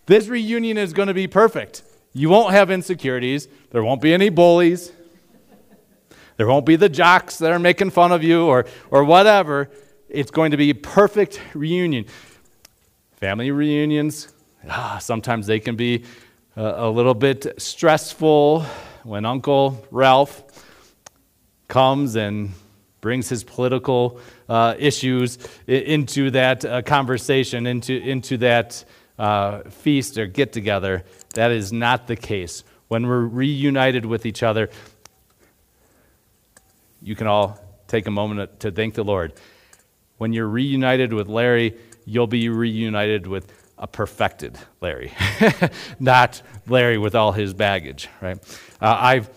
This 0.05 0.27
reunion 0.27 0.77
is 0.77 0.93
going 0.93 1.08
to 1.08 1.13
be 1.13 1.27
perfect. 1.27 1.84
You 2.13 2.29
won't 2.29 2.53
have 2.53 2.69
insecurities. 2.71 3.47
There 3.71 3.83
won't 3.83 4.01
be 4.01 4.13
any 4.13 4.29
bullies. 4.29 4.91
There 6.37 6.47
won't 6.47 6.65
be 6.65 6.75
the 6.75 6.89
jocks 6.89 7.37
that 7.37 7.51
are 7.51 7.59
making 7.59 7.91
fun 7.91 8.11
of 8.11 8.23
you 8.23 8.45
or, 8.45 8.65
or 8.89 9.03
whatever. 9.03 9.69
It's 10.09 10.31
going 10.31 10.51
to 10.51 10.57
be 10.57 10.71
a 10.71 10.75
perfect 10.75 11.39
reunion. 11.53 12.05
Family 13.13 13.51
reunions, 13.51 14.33
ah, 14.67 14.97
sometimes 14.99 15.47
they 15.47 15.59
can 15.59 15.75
be 15.75 16.03
a, 16.55 16.63
a 16.63 16.89
little 16.89 17.13
bit 17.13 17.61
stressful 17.61 18.61
when 19.03 19.25
Uncle 19.25 19.85
Ralph 19.91 20.43
comes 21.67 22.15
and 22.15 22.51
brings 22.99 23.29
his 23.29 23.43
political 23.43 24.19
uh, 24.49 24.75
issues 24.77 25.37
into 25.67 26.31
that 26.31 26.65
uh, 26.65 26.81
conversation, 26.81 27.65
into, 27.67 27.95
into 27.95 28.37
that 28.37 28.83
uh, 29.21 29.69
feast 29.69 30.17
or 30.17 30.25
get 30.25 30.51
together. 30.51 31.05
That 31.35 31.51
is 31.51 31.71
not 31.71 32.07
the 32.07 32.15
case. 32.15 32.63
When 32.87 33.05
we're 33.07 33.21
reunited 33.21 34.03
with 34.03 34.25
each 34.25 34.41
other, 34.41 34.69
you 37.03 37.15
can 37.15 37.27
all 37.27 37.59
take 37.87 38.07
a 38.07 38.11
moment 38.11 38.59
to 38.61 38.71
thank 38.71 38.95
the 38.95 39.03
Lord. 39.03 39.33
when 40.17 40.33
you're 40.33 40.47
reunited 40.47 41.13
with 41.13 41.27
Larry, 41.27 41.77
you'll 42.05 42.27
be 42.27 42.49
reunited 42.49 43.25
with 43.25 43.51
a 43.77 43.87
perfected 43.87 44.57
Larry, 44.79 45.11
not 45.99 46.41
Larry 46.67 46.99
with 46.99 47.15
all 47.15 47.31
his 47.31 47.53
baggage, 47.53 48.07
right? 48.21 48.37
Uh, 48.79 48.97
I've, 48.99 49.29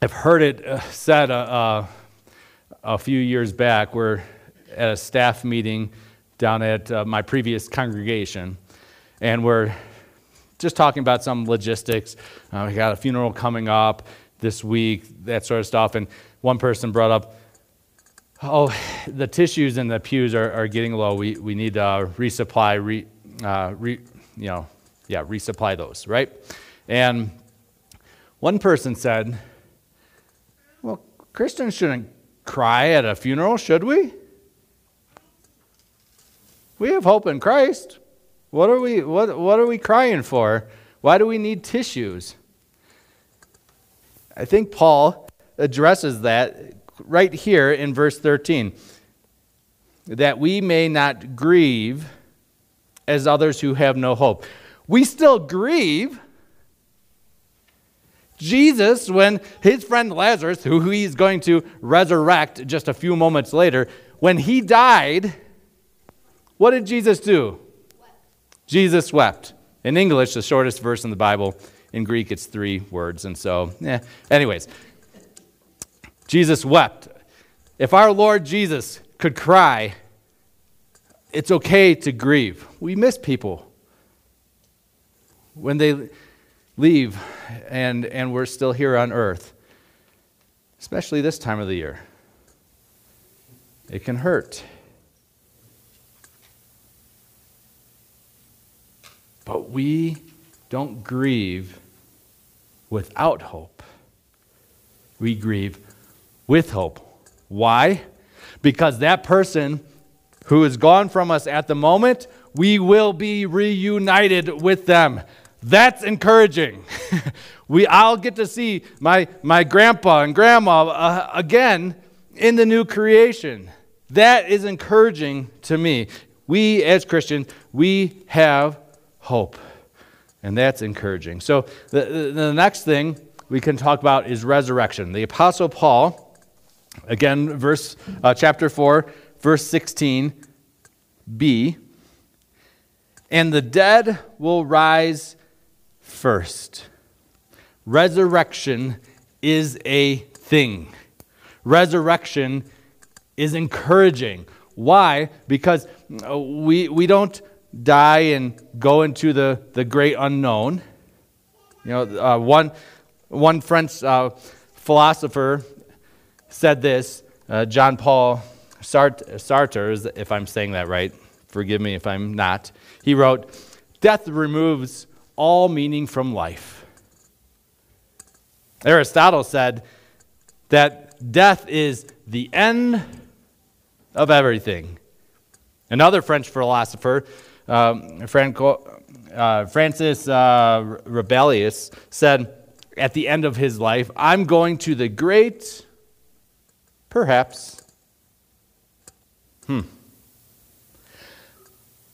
I've 0.00 0.12
heard 0.12 0.42
it 0.42 0.66
uh, 0.66 0.80
said 0.80 1.30
uh, 1.30 1.34
uh, 1.34 1.86
a 2.82 2.98
few 2.98 3.18
years 3.18 3.52
back. 3.52 3.94
We're 3.94 4.22
at 4.74 4.90
a 4.90 4.96
staff 4.96 5.44
meeting 5.44 5.90
down 6.38 6.62
at 6.62 6.90
uh, 6.90 7.04
my 7.04 7.20
previous 7.20 7.68
congregation, 7.68 8.56
and 9.20 9.44
we're 9.44 9.74
just 10.58 10.76
talking 10.76 11.00
about 11.00 11.22
some 11.22 11.44
logistics. 11.44 12.16
Uh, 12.52 12.66
we 12.68 12.74
got 12.74 12.92
a 12.92 12.96
funeral 12.96 13.32
coming 13.32 13.68
up 13.68 14.06
this 14.40 14.62
week, 14.62 15.24
that 15.24 15.44
sort 15.44 15.60
of 15.60 15.66
stuff. 15.66 15.94
And 15.94 16.06
one 16.40 16.58
person 16.58 16.92
brought 16.92 17.10
up, 17.10 17.36
oh, 18.42 18.74
the 19.06 19.26
tissues 19.26 19.78
in 19.78 19.88
the 19.88 20.00
pews 20.00 20.34
are, 20.34 20.52
are 20.52 20.68
getting 20.68 20.92
low. 20.92 21.14
We, 21.14 21.36
we 21.36 21.54
need 21.54 21.74
to 21.74 22.10
resupply, 22.16 22.84
re, 22.84 23.06
uh, 23.42 23.74
re, 23.78 24.00
you 24.36 24.46
know, 24.46 24.66
yeah, 25.08 25.22
resupply 25.24 25.76
those, 25.76 26.06
right? 26.06 26.32
And 26.88 27.30
one 28.40 28.58
person 28.58 28.94
said, 28.94 29.38
well, 30.82 31.00
Christians 31.32 31.74
shouldn't 31.74 32.10
cry 32.44 32.90
at 32.90 33.04
a 33.04 33.14
funeral, 33.14 33.56
should 33.56 33.84
we? 33.84 34.12
We 36.78 36.90
have 36.90 37.04
hope 37.04 37.26
in 37.26 37.40
Christ. 37.40 37.98
What 38.56 38.70
are 38.70 38.80
we, 38.80 39.02
what, 39.02 39.38
what 39.38 39.60
are 39.60 39.66
we 39.66 39.76
crying 39.76 40.22
for? 40.22 40.66
Why 41.02 41.18
do 41.18 41.26
we 41.26 41.36
need 41.36 41.62
tissues? 41.62 42.36
I 44.34 44.46
think 44.46 44.72
Paul 44.72 45.28
addresses 45.58 46.22
that 46.22 46.72
right 47.00 47.34
here 47.34 47.70
in 47.70 47.92
verse 47.92 48.18
13 48.18 48.72
that 50.06 50.38
we 50.38 50.62
may 50.62 50.88
not 50.88 51.36
grieve 51.36 52.06
as 53.06 53.26
others 53.26 53.60
who 53.60 53.74
have 53.74 53.98
no 53.98 54.14
hope. 54.14 54.46
We 54.86 55.04
still 55.04 55.38
grieve. 55.38 56.18
Jesus, 58.38 59.10
when 59.10 59.42
his 59.60 59.84
friend 59.84 60.10
Lazarus, 60.10 60.64
who 60.64 60.80
he's 60.88 61.14
going 61.14 61.40
to 61.40 61.62
resurrect 61.82 62.66
just 62.66 62.88
a 62.88 62.94
few 62.94 63.16
moments 63.16 63.52
later, 63.52 63.86
when 64.18 64.38
he 64.38 64.62
died, 64.62 65.34
what 66.56 66.70
did 66.70 66.86
Jesus 66.86 67.20
do? 67.20 67.60
Jesus 68.66 69.12
wept. 69.12 69.54
In 69.84 69.96
English, 69.96 70.34
the 70.34 70.42
shortest 70.42 70.82
verse 70.82 71.04
in 71.04 71.10
the 71.10 71.16
Bible. 71.16 71.56
In 71.92 72.04
Greek, 72.04 72.32
it's 72.32 72.46
three 72.46 72.80
words. 72.90 73.24
And 73.24 73.38
so, 73.38 73.72
yeah. 73.80 74.00
Anyways, 74.30 74.66
Jesus 76.26 76.64
wept. 76.64 77.08
If 77.78 77.94
our 77.94 78.10
Lord 78.10 78.44
Jesus 78.44 79.00
could 79.18 79.36
cry, 79.36 79.94
it's 81.32 81.50
okay 81.50 81.94
to 81.94 82.12
grieve. 82.12 82.66
We 82.80 82.96
miss 82.96 83.16
people 83.16 83.70
when 85.54 85.78
they 85.78 86.08
leave 86.76 87.18
and, 87.68 88.04
and 88.06 88.32
we're 88.32 88.46
still 88.46 88.72
here 88.72 88.96
on 88.96 89.12
earth, 89.12 89.52
especially 90.80 91.20
this 91.20 91.38
time 91.38 91.60
of 91.60 91.68
the 91.68 91.74
year. 91.74 92.00
It 93.90 94.04
can 94.04 94.16
hurt. 94.16 94.62
But 99.46 99.70
we 99.70 100.18
don't 100.68 101.02
grieve 101.02 101.78
without 102.90 103.40
hope. 103.40 103.82
We 105.18 105.34
grieve 105.34 105.78
with 106.46 106.72
hope. 106.72 107.00
Why? 107.48 108.02
Because 108.60 108.98
that 108.98 109.22
person 109.22 109.80
who 110.46 110.64
is 110.64 110.76
gone 110.76 111.08
from 111.08 111.30
us 111.30 111.46
at 111.46 111.68
the 111.68 111.74
moment, 111.74 112.26
we 112.54 112.78
will 112.78 113.12
be 113.12 113.46
reunited 113.46 114.60
with 114.60 114.84
them. 114.86 115.22
That's 115.62 116.02
encouraging. 116.02 116.84
we, 117.68 117.86
I'll 117.86 118.16
get 118.16 118.36
to 118.36 118.46
see 118.46 118.82
my, 119.00 119.28
my 119.42 119.62
grandpa 119.64 120.22
and 120.22 120.34
grandma 120.34 120.88
uh, 120.88 121.30
again 121.32 121.94
in 122.34 122.56
the 122.56 122.66
new 122.66 122.84
creation. 122.84 123.70
That 124.10 124.50
is 124.50 124.64
encouraging 124.64 125.50
to 125.62 125.78
me. 125.78 126.08
We, 126.48 126.82
as 126.82 127.04
Christians, 127.04 127.48
we 127.72 128.22
have 128.26 128.78
hope. 129.26 129.56
And 130.42 130.56
that's 130.56 130.82
encouraging. 130.82 131.40
So, 131.40 131.66
the, 131.90 132.30
the, 132.32 132.52
next 132.52 132.84
thing 132.84 133.18
we 133.48 133.60
can 133.60 133.76
talk 133.76 134.00
about 134.00 134.30
is 134.30 134.44
resurrection. 134.44 135.12
The 135.12 135.24
Apostle 135.24 135.68
Paul, 135.68 136.36
again, 137.08 137.58
verse, 137.58 137.96
uh, 138.22 138.34
chapter 138.34 138.68
4, 138.68 139.12
verse 139.40 139.68
16b, 139.68 141.76
and 143.28 143.52
the 143.52 143.62
dead 143.62 144.20
will 144.38 144.64
rise 144.64 145.34
first. 146.00 146.86
Resurrection 147.84 148.98
is 149.42 149.76
a 149.84 150.16
thing. 150.16 150.92
Resurrection 151.64 152.62
is 153.36 153.54
encouraging. 153.54 154.46
Why? 154.76 155.30
Because 155.48 155.88
uh, 156.24 156.38
we, 156.38 156.88
we 156.88 157.08
don't 157.08 157.40
die 157.82 158.18
and 158.18 158.60
go 158.78 159.02
into 159.02 159.32
the, 159.32 159.62
the 159.72 159.84
great 159.84 160.16
unknown. 160.18 160.82
You 161.84 161.90
know, 161.90 162.02
uh, 162.02 162.38
one, 162.38 162.72
one 163.28 163.60
French 163.60 164.02
uh, 164.02 164.30
philosopher 164.74 165.62
said 166.48 166.82
this, 166.82 167.22
uh, 167.48 167.64
John 167.66 167.96
Paul 167.96 168.42
Sartre, 168.80 170.12
if 170.16 170.32
I'm 170.32 170.46
saying 170.46 170.72
that 170.72 170.88
right, 170.88 171.12
forgive 171.48 171.80
me 171.80 171.94
if 171.94 172.06
I'm 172.06 172.34
not. 172.34 172.70
He 173.02 173.14
wrote, 173.14 173.50
Death 174.00 174.28
removes 174.28 175.06
all 175.36 175.68
meaning 175.68 176.06
from 176.06 176.34
life. 176.34 176.84
Aristotle 178.84 179.44
said 179.44 179.82
that 180.68 181.32
death 181.32 181.68
is 181.68 182.06
the 182.26 182.50
end 182.52 183.02
of 184.14 184.30
everything. 184.30 184.98
Another 185.90 186.22
French 186.22 186.48
philosopher 186.48 187.24
um, 187.68 188.26
Franco, 188.26 189.02
uh, 189.34 189.66
Francis 189.66 190.28
uh, 190.28 190.98
Rabelais 191.04 191.90
said 192.10 192.54
at 192.96 193.12
the 193.12 193.28
end 193.28 193.44
of 193.44 193.56
his 193.56 193.78
life, 193.78 194.10
I'm 194.16 194.44
going 194.44 194.78
to 194.78 194.94
the 194.94 195.08
great, 195.08 195.86
perhaps. 197.10 197.82
Hmm. 199.66 199.80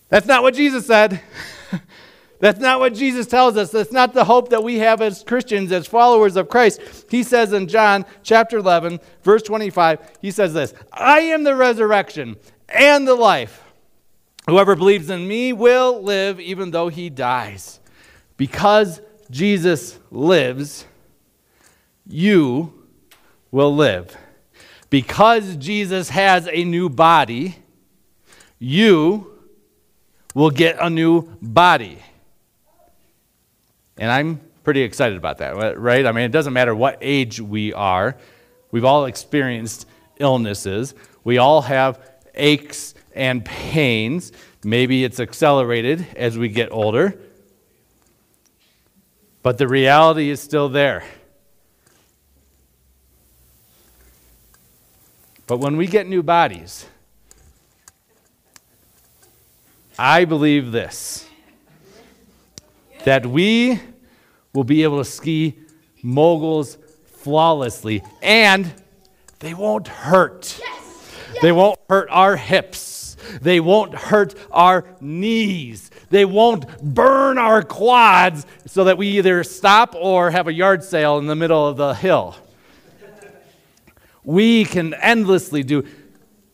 That's 0.09 0.27
not 0.27 0.43
what 0.43 0.55
Jesus 0.55 0.87
said. 0.87 1.21
That's 2.41 2.59
not 2.59 2.81
what 2.81 2.95
Jesus 2.95 3.29
tells 3.29 3.57
us. 3.57 3.71
That's 3.71 3.93
not 3.93 4.15
the 4.15 4.25
hope 4.25 4.49
that 4.49 4.65
we 4.65 4.79
have 4.79 5.01
as 5.01 5.23
Christians, 5.23 5.71
as 5.71 5.87
followers 5.87 6.35
of 6.35 6.49
Christ. 6.49 6.81
He 7.09 7.23
says 7.23 7.53
in 7.53 7.69
John 7.69 8.05
chapter 8.25 8.59
11, 8.59 8.99
verse 9.23 9.43
25, 9.43 10.19
he 10.21 10.33
says 10.33 10.53
this 10.53 10.75
I 10.93 11.21
am 11.21 11.45
the 11.45 11.55
resurrection 11.55 12.37
and 12.69 13.07
the 13.07 13.15
life. 13.15 13.72
Whoever 14.49 14.75
believes 14.75 15.09
in 15.09 15.27
me 15.27 15.53
will 15.53 16.03
live 16.03 16.41
even 16.41 16.71
though 16.71 16.89
he 16.89 17.11
dies. 17.11 17.81
Because 18.37 19.01
Jesus 19.31 19.99
lives, 20.11 20.85
you 22.07 22.87
will 23.51 23.75
live. 23.75 24.17
Because 24.91 25.57
Jesus 25.57 26.09
has 26.09 26.49
a 26.49 26.65
new 26.65 26.89
body, 26.89 27.57
you 28.59 29.39
will 30.35 30.51
get 30.51 30.77
a 30.81 30.91
new 30.91 31.23
body. 31.41 31.99
And 33.97 34.11
I'm 34.11 34.41
pretty 34.65 34.83
excited 34.83 35.17
about 35.17 35.39
that, 35.39 35.79
right? 35.79 36.05
I 36.05 36.13
mean, 36.13 36.25
it 36.25 36.33
doesn't 36.33 36.53
matter 36.53 36.75
what 36.75 36.99
age 37.01 37.41
we 37.41 37.73
are, 37.73 38.17
we've 38.71 38.85
all 38.85 39.05
experienced 39.07 39.87
illnesses, 40.19 40.95
we 41.25 41.39
all 41.39 41.63
have 41.63 42.01
aches 42.35 42.95
and 43.15 43.45
pains. 43.45 44.33
Maybe 44.65 45.05
it's 45.05 45.21
accelerated 45.21 46.07
as 46.17 46.39
we 46.39 46.49
get 46.49 46.71
older, 46.71 47.19
but 49.43 49.59
the 49.59 49.69
reality 49.69 50.31
is 50.31 50.41
still 50.41 50.69
there. 50.69 51.05
But 55.47 55.59
when 55.59 55.77
we 55.77 55.87
get 55.87 56.07
new 56.07 56.23
bodies, 56.23 56.87
I 59.99 60.25
believe 60.25 60.73
this 60.73 61.29
that 63.05 63.27
we 63.27 63.81
will 64.53 64.65
be 64.65 64.85
able 64.85 64.99
to 64.99 65.05
ski 65.05 65.59
moguls 66.03 66.79
flawlessly 67.05 68.03
and 68.23 68.73
they 69.41 69.55
won't 69.55 69.89
hurt. 69.89 70.57
Yes. 70.59 71.09
Yes. 71.33 71.43
They 71.43 71.53
won't 71.53 71.79
hurt 71.89 72.09
our 72.11 72.37
hips. 72.37 73.02
They 73.41 73.61
won't 73.61 73.95
hurt 73.95 74.35
our 74.51 74.85
knees. 75.01 75.91
They 76.11 76.25
won't 76.25 76.83
burn 76.83 77.39
our 77.39 77.63
quads 77.63 78.47
so 78.67 78.85
that 78.85 78.99
we 78.99 79.19
either 79.19 79.43
stop 79.45 79.95
or 79.95 80.31
have 80.31 80.49
a 80.49 80.53
yard 80.53 80.85
sale 80.85 81.19
in 81.19 81.27
the 81.27 81.37
middle 81.37 81.67
of 81.67 81.77
the 81.77 81.95
hill. 81.95 82.37
We 84.25 84.65
can 84.65 84.95
endlessly 84.95 85.63
do. 85.63 85.85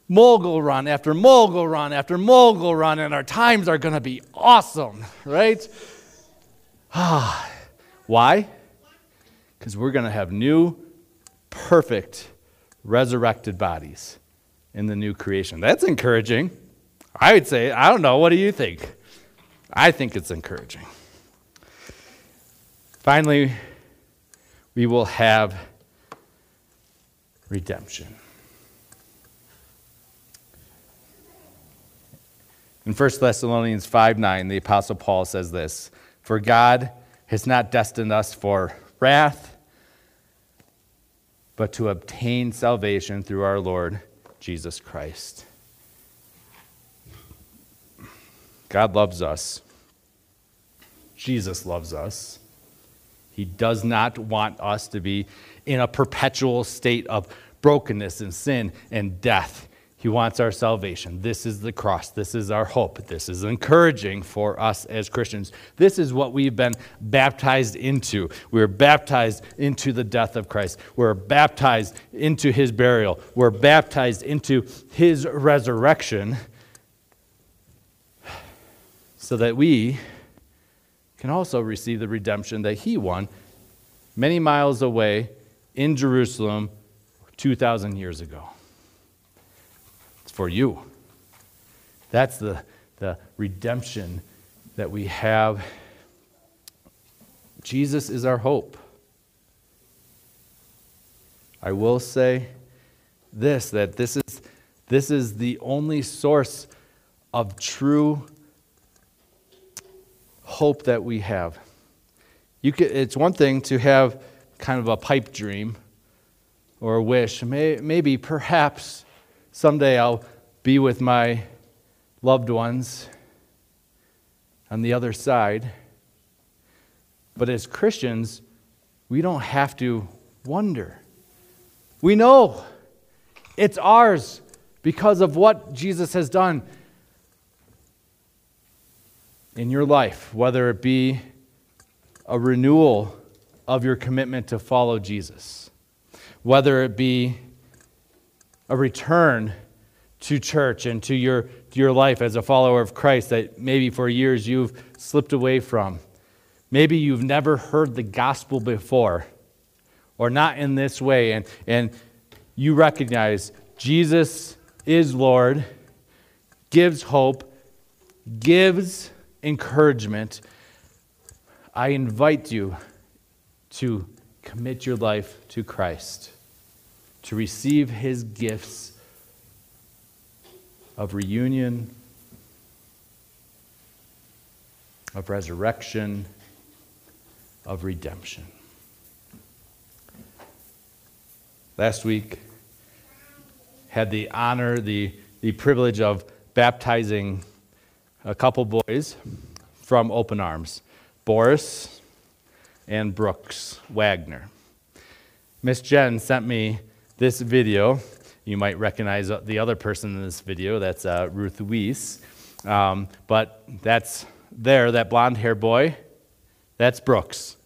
mogul 0.09 0.63
run 0.63 0.87
after 0.87 1.13
mogul 1.13 1.69
run 1.69 1.93
after 1.93 2.17
mogul 2.17 2.75
run, 2.75 2.99
and 2.99 3.13
our 3.13 3.23
times 3.23 3.69
are 3.69 3.77
going 3.79 3.95
to 3.95 4.01
be 4.01 4.23
awesome, 4.33 5.05
right? 5.25 5.69
Ah, 6.95 7.51
Why? 8.07 8.49
Because 9.59 9.77
we're 9.77 9.91
going 9.91 10.07
to 10.07 10.11
have 10.11 10.33
new, 10.33 10.77
perfect, 11.51 12.29
resurrected 12.85 13.59
bodies 13.59 14.19
in 14.73 14.87
the 14.87 14.97
new 14.97 15.13
creation. 15.13 15.61
That's 15.61 15.85
encouraging. 15.85 16.51
I 17.21 17.33
would 17.33 17.47
say, 17.47 17.71
I 17.71 17.91
don't 17.91 18.03
know, 18.03 18.19
what 18.19 18.31
do 18.31 18.37
you 18.37 18.53
think? 18.53 18.95
I 19.73 19.91
think 19.91 20.17
it's 20.17 20.31
encouraging. 20.31 20.87
Finally, 23.01 23.53
we 24.75 24.87
will 24.87 25.07
have 25.07 25.55
redemption. 27.49 28.15
In 32.87 32.95
1 32.95 33.11
Thessalonians 33.21 33.85
5 33.85 34.19
9, 34.19 34.49
the 34.49 34.57
Apostle 34.57 34.97
Paul 34.97 35.25
says 35.25 35.51
this 35.51 35.91
For 36.23 36.41
God 36.41 36.91
has 37.27 37.47
not 37.47 37.71
destined 37.71 38.13
us 38.13 38.33
for 38.33 38.77
wrath, 39.01 39.57
but 41.57 41.73
to 41.75 41.89
obtain 41.89 42.53
salvation 42.53 43.23
through 43.23 43.43
our 43.43 43.61
Lord 43.61 44.01
Jesus 44.41 44.81
Christ. 44.81 45.45
God 48.69 48.95
loves 48.95 49.23
us. 49.23 49.63
Jesus 51.17 51.67
loves 51.67 51.93
us. 51.93 52.39
He 53.33 53.45
does 53.45 53.85
not 53.85 54.19
want 54.19 54.61
us 54.61 54.89
to 54.89 55.01
be 55.01 55.27
in 55.65 55.81
a 55.81 55.89
perpetual 55.89 56.65
state 56.65 57.07
of 57.07 57.29
brokenness 57.63 58.21
and 58.21 58.35
sin 58.35 58.73
and 58.91 59.21
death. 59.21 59.69
He 59.97 60.09
wants 60.09 60.39
our 60.39 60.53
salvation. 60.53 61.23
This 61.23 61.45
is 61.45 61.61
the 61.61 61.73
cross. 61.73 62.11
This 62.11 62.37
is 62.37 62.53
our 62.53 62.65
hope. 62.65 63.05
This 63.09 63.29
is 63.29 63.43
encouraging 63.43 64.23
for 64.23 64.59
us 64.61 64.85
as 64.85 65.09
Christians. 65.09 65.51
This 65.77 65.99
is 65.99 66.13
what 66.13 66.33
we've 66.33 66.55
been 66.55 66.75
baptized 67.01 67.75
into. 67.75 68.29
We're 68.53 68.69
baptized 68.69 69.43
into 69.59 69.93
the 69.93 70.05
death 70.05 70.37
of 70.37 70.49
Christ. 70.49 70.79
We're 70.95 71.15
baptized 71.15 71.97
into 72.13 72.53
his 72.53 72.71
burial. 72.71 73.19
We're 73.35 73.51
baptized 73.51 74.23
into 74.23 74.65
his 74.93 75.27
resurrection 75.27 76.37
so 79.29 79.37
that 79.37 79.55
we 79.55 79.99
can 81.19 81.29
also 81.29 81.61
receive 81.61 82.01
the 82.01 82.09
redemption 82.09 82.63
that 82.63 82.73
he 82.73 82.97
won 82.97 83.29
many 84.17 84.39
miles 84.39 84.81
away 84.81 85.29
in 85.75 85.95
Jerusalem 85.97 86.71
2,000 87.37 87.95
years 87.97 88.23
ago 88.23 88.49
It's 90.23 90.33
for 90.33 90.49
you. 90.49 90.81
That's 92.11 92.39
the, 92.39 92.65
the 93.01 93.19
redemption 93.37 94.23
that 94.77 94.91
we 94.91 95.09
have. 95.09 95.63
Jesus 97.63 98.09
is 98.09 98.25
our 98.25 98.39
hope. 98.39 98.79
I 101.63 101.73
will 101.73 102.01
say 102.01 102.49
this 103.31 103.69
that 103.73 103.95
this 103.95 104.17
is, 104.17 104.41
this 104.87 105.11
is 105.11 105.37
the 105.37 105.59
only 105.59 106.01
source 106.01 106.67
of 107.35 107.61
true 107.61 108.27
hope 110.59 110.85
that 110.85 111.03
we 111.03 111.21
have. 111.21 111.59
You 112.63 112.73
could, 112.73 112.91
it's 112.91 113.17
one 113.17 113.33
thing 113.33 113.61
to 113.63 113.79
have 113.79 114.23
kind 114.59 114.81
of 114.81 114.89
a 114.89 114.97
pipe 114.97 115.33
dream 115.33 115.77
or 116.81 116.97
a 116.97 117.03
wish, 117.03 117.43
may, 117.43 117.77
maybe, 117.77 118.17
perhaps 118.17 119.05
Someday 119.61 119.99
I'll 119.99 120.23
be 120.63 120.79
with 120.79 121.01
my 121.01 121.43
loved 122.23 122.49
ones 122.49 123.09
on 124.71 124.83
the 124.83 124.93
other 124.93 125.13
side. 125.13 125.73
But 127.37 127.49
as 127.49 127.67
Christians, 127.67 128.41
we 129.09 129.21
don't 129.21 129.41
have 129.41 129.75
to 129.79 130.07
wonder. 130.45 131.01
We 132.03 132.15
know 132.15 132.63
it's 133.57 133.79
ours 133.79 134.41
because 134.83 135.21
of 135.21 135.35
what 135.35 135.73
Jesus 135.73 136.13
has 136.13 136.31
done 136.31 136.63
in 139.59 139.71
your 139.71 139.85
life, 139.85 140.33
whether 140.33 140.71
it 140.71 140.81
be 140.81 141.21
a 142.27 142.39
renewal 142.39 143.17
of 143.67 143.85
your 143.85 143.97
commitment 143.97 144.47
to 144.47 144.57
follow 144.57 145.01
Jesus, 145.01 145.69
whether 146.45 146.85
it 146.85 146.97
be 146.97 147.37
a 148.69 148.77
return 148.77 149.53
to 150.21 150.39
church 150.39 150.87
and 150.87 151.03
to 151.03 151.13
your, 151.13 151.43
to 151.43 151.81
your 151.81 151.91
life 151.91 152.23
as 152.23 152.37
a 152.37 152.43
follower 152.43 152.81
of 152.81 152.95
Christ 152.95 153.31
that 153.31 153.59
maybe 153.59 153.91
for 153.91 154.09
years 154.09 154.47
you've 154.47 154.81
slipped 154.97 155.33
away 155.33 155.59
from. 155.59 155.99
Maybe 156.71 156.97
you've 156.97 157.25
never 157.25 157.57
heard 157.57 157.97
the 157.97 158.05
gospel 158.05 158.61
before 158.61 159.27
or 160.19 160.31
not 160.31 160.59
in 160.59 160.77
this 160.77 161.03
way, 161.03 161.33
and, 161.33 161.45
and 161.67 161.91
you 162.55 162.75
recognize 162.75 163.51
Jesus 163.77 164.57
is 164.87 165.17
Lord, 165.17 165.65
gives 166.71 167.03
hope, 167.03 167.53
gives 168.39 169.11
encouragement. 169.43 170.41
I 171.75 171.89
invite 171.89 172.51
you 172.51 172.77
to 173.71 174.09
commit 174.43 174.87
your 174.87 174.97
life 174.97 175.37
to 175.49 175.63
Christ 175.63 176.33
to 177.23 177.37
receive 177.37 177.91
his 177.91 178.25
gifts 178.25 178.93
of 180.97 181.13
reunion, 181.15 181.95
of 185.15 185.29
resurrection, 185.29 186.25
of 187.67 187.85
redemption. 187.85 188.47
Last 191.77 192.05
week, 192.05 192.39
had 193.89 194.11
the 194.11 194.31
honor, 194.31 194.79
the, 194.79 195.13
the 195.41 195.53
privilege 195.53 196.01
of 196.01 196.25
baptizing 196.55 197.45
a 198.25 198.35
couple 198.35 198.65
boys 198.65 199.17
from 199.83 200.11
Open 200.11 200.41
Arms, 200.41 200.83
Boris 201.25 202.01
and 202.87 203.15
Brooks 203.15 203.81
Wagner. 203.89 204.49
Miss 205.63 205.81
Jen 205.81 206.19
sent 206.19 206.47
me 206.47 206.81
this 207.19 207.41
video. 207.41 208.01
You 208.45 208.57
might 208.57 208.79
recognize 208.79 209.29
the 209.29 209.59
other 209.59 209.77
person 209.77 210.17
in 210.17 210.23
this 210.23 210.41
video. 210.41 210.79
That's 210.79 211.05
uh, 211.05 211.29
Ruth 211.33 211.61
Weiss. 211.61 212.21
Um, 212.65 213.09
but 213.27 213.63
that's 213.83 214.27
there, 214.51 214.91
that 214.93 215.11
blonde 215.11 215.37
hair 215.37 215.55
boy. 215.55 215.97
That's 216.77 217.01
Brooks, 217.01 217.57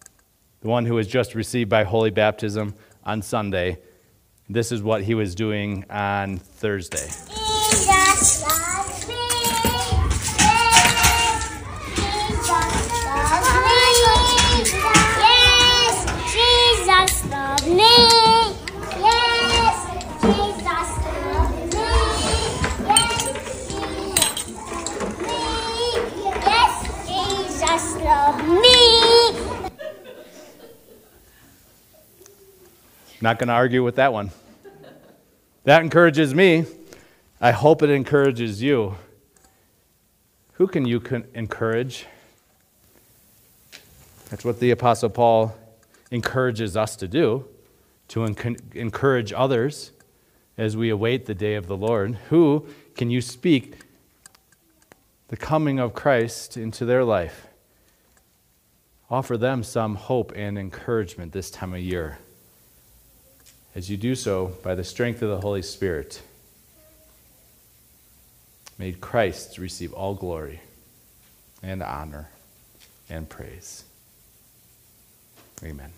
the 0.60 0.68
one 0.68 0.86
who 0.86 0.94
was 0.94 1.06
just 1.06 1.34
received 1.34 1.70
by 1.70 1.84
holy 1.84 2.10
baptism 2.10 2.74
on 3.04 3.22
Sunday. 3.22 3.78
This 4.48 4.72
is 4.72 4.82
what 4.82 5.02
he 5.02 5.14
was 5.14 5.34
doing 5.34 5.84
on 5.90 6.38
Thursday. 6.38 7.08
Not 33.22 33.38
going 33.38 33.46
to 33.46 33.54
argue 33.54 33.84
with 33.84 33.94
that 33.96 34.12
one. 34.12 34.32
That 35.62 35.80
encourages 35.80 36.34
me. 36.34 36.66
I 37.40 37.52
hope 37.52 37.82
it 37.82 37.90
encourages 37.90 38.60
you. 38.60 38.96
Who 40.54 40.66
can 40.66 40.84
you 40.84 41.00
encourage? 41.32 42.06
That's 44.28 44.44
what 44.44 44.58
the 44.58 44.72
Apostle 44.72 45.08
Paul 45.08 45.56
encourages 46.10 46.76
us 46.76 46.96
to 46.96 47.06
do, 47.06 47.46
to 48.12 48.24
encourage 48.74 49.32
others 49.32 49.90
as 50.58 50.76
we 50.76 50.90
await 50.90 51.24
the 51.24 51.34
day 51.34 51.54
of 51.54 51.66
the 51.66 51.76
Lord. 51.78 52.14
Who 52.28 52.66
can 52.94 53.10
you 53.10 53.22
speak 53.22 53.78
the 55.28 55.36
coming 55.38 55.78
of 55.78 55.94
Christ 55.94 56.58
into 56.58 56.84
their 56.84 57.04
life? 57.04 57.46
Offer 59.10 59.38
them 59.38 59.62
some 59.62 59.94
hope 59.94 60.30
and 60.36 60.58
encouragement 60.58 61.32
this 61.32 61.50
time 61.50 61.72
of 61.72 61.80
year 61.80 62.18
as 63.74 63.88
you 63.90 63.96
do 63.96 64.14
so 64.14 64.52
by 64.62 64.74
the 64.74 64.84
strength 64.84 65.22
of 65.22 65.30
the 65.30 65.40
Holy 65.40 65.62
Spirit. 65.62 66.20
May 68.78 68.92
Christ 68.92 69.56
receive 69.56 69.94
all 69.94 70.14
glory 70.14 70.60
and 71.62 71.82
honor 71.82 72.28
and 73.08 73.26
praise. 73.26 73.84
Amen. 75.64 75.92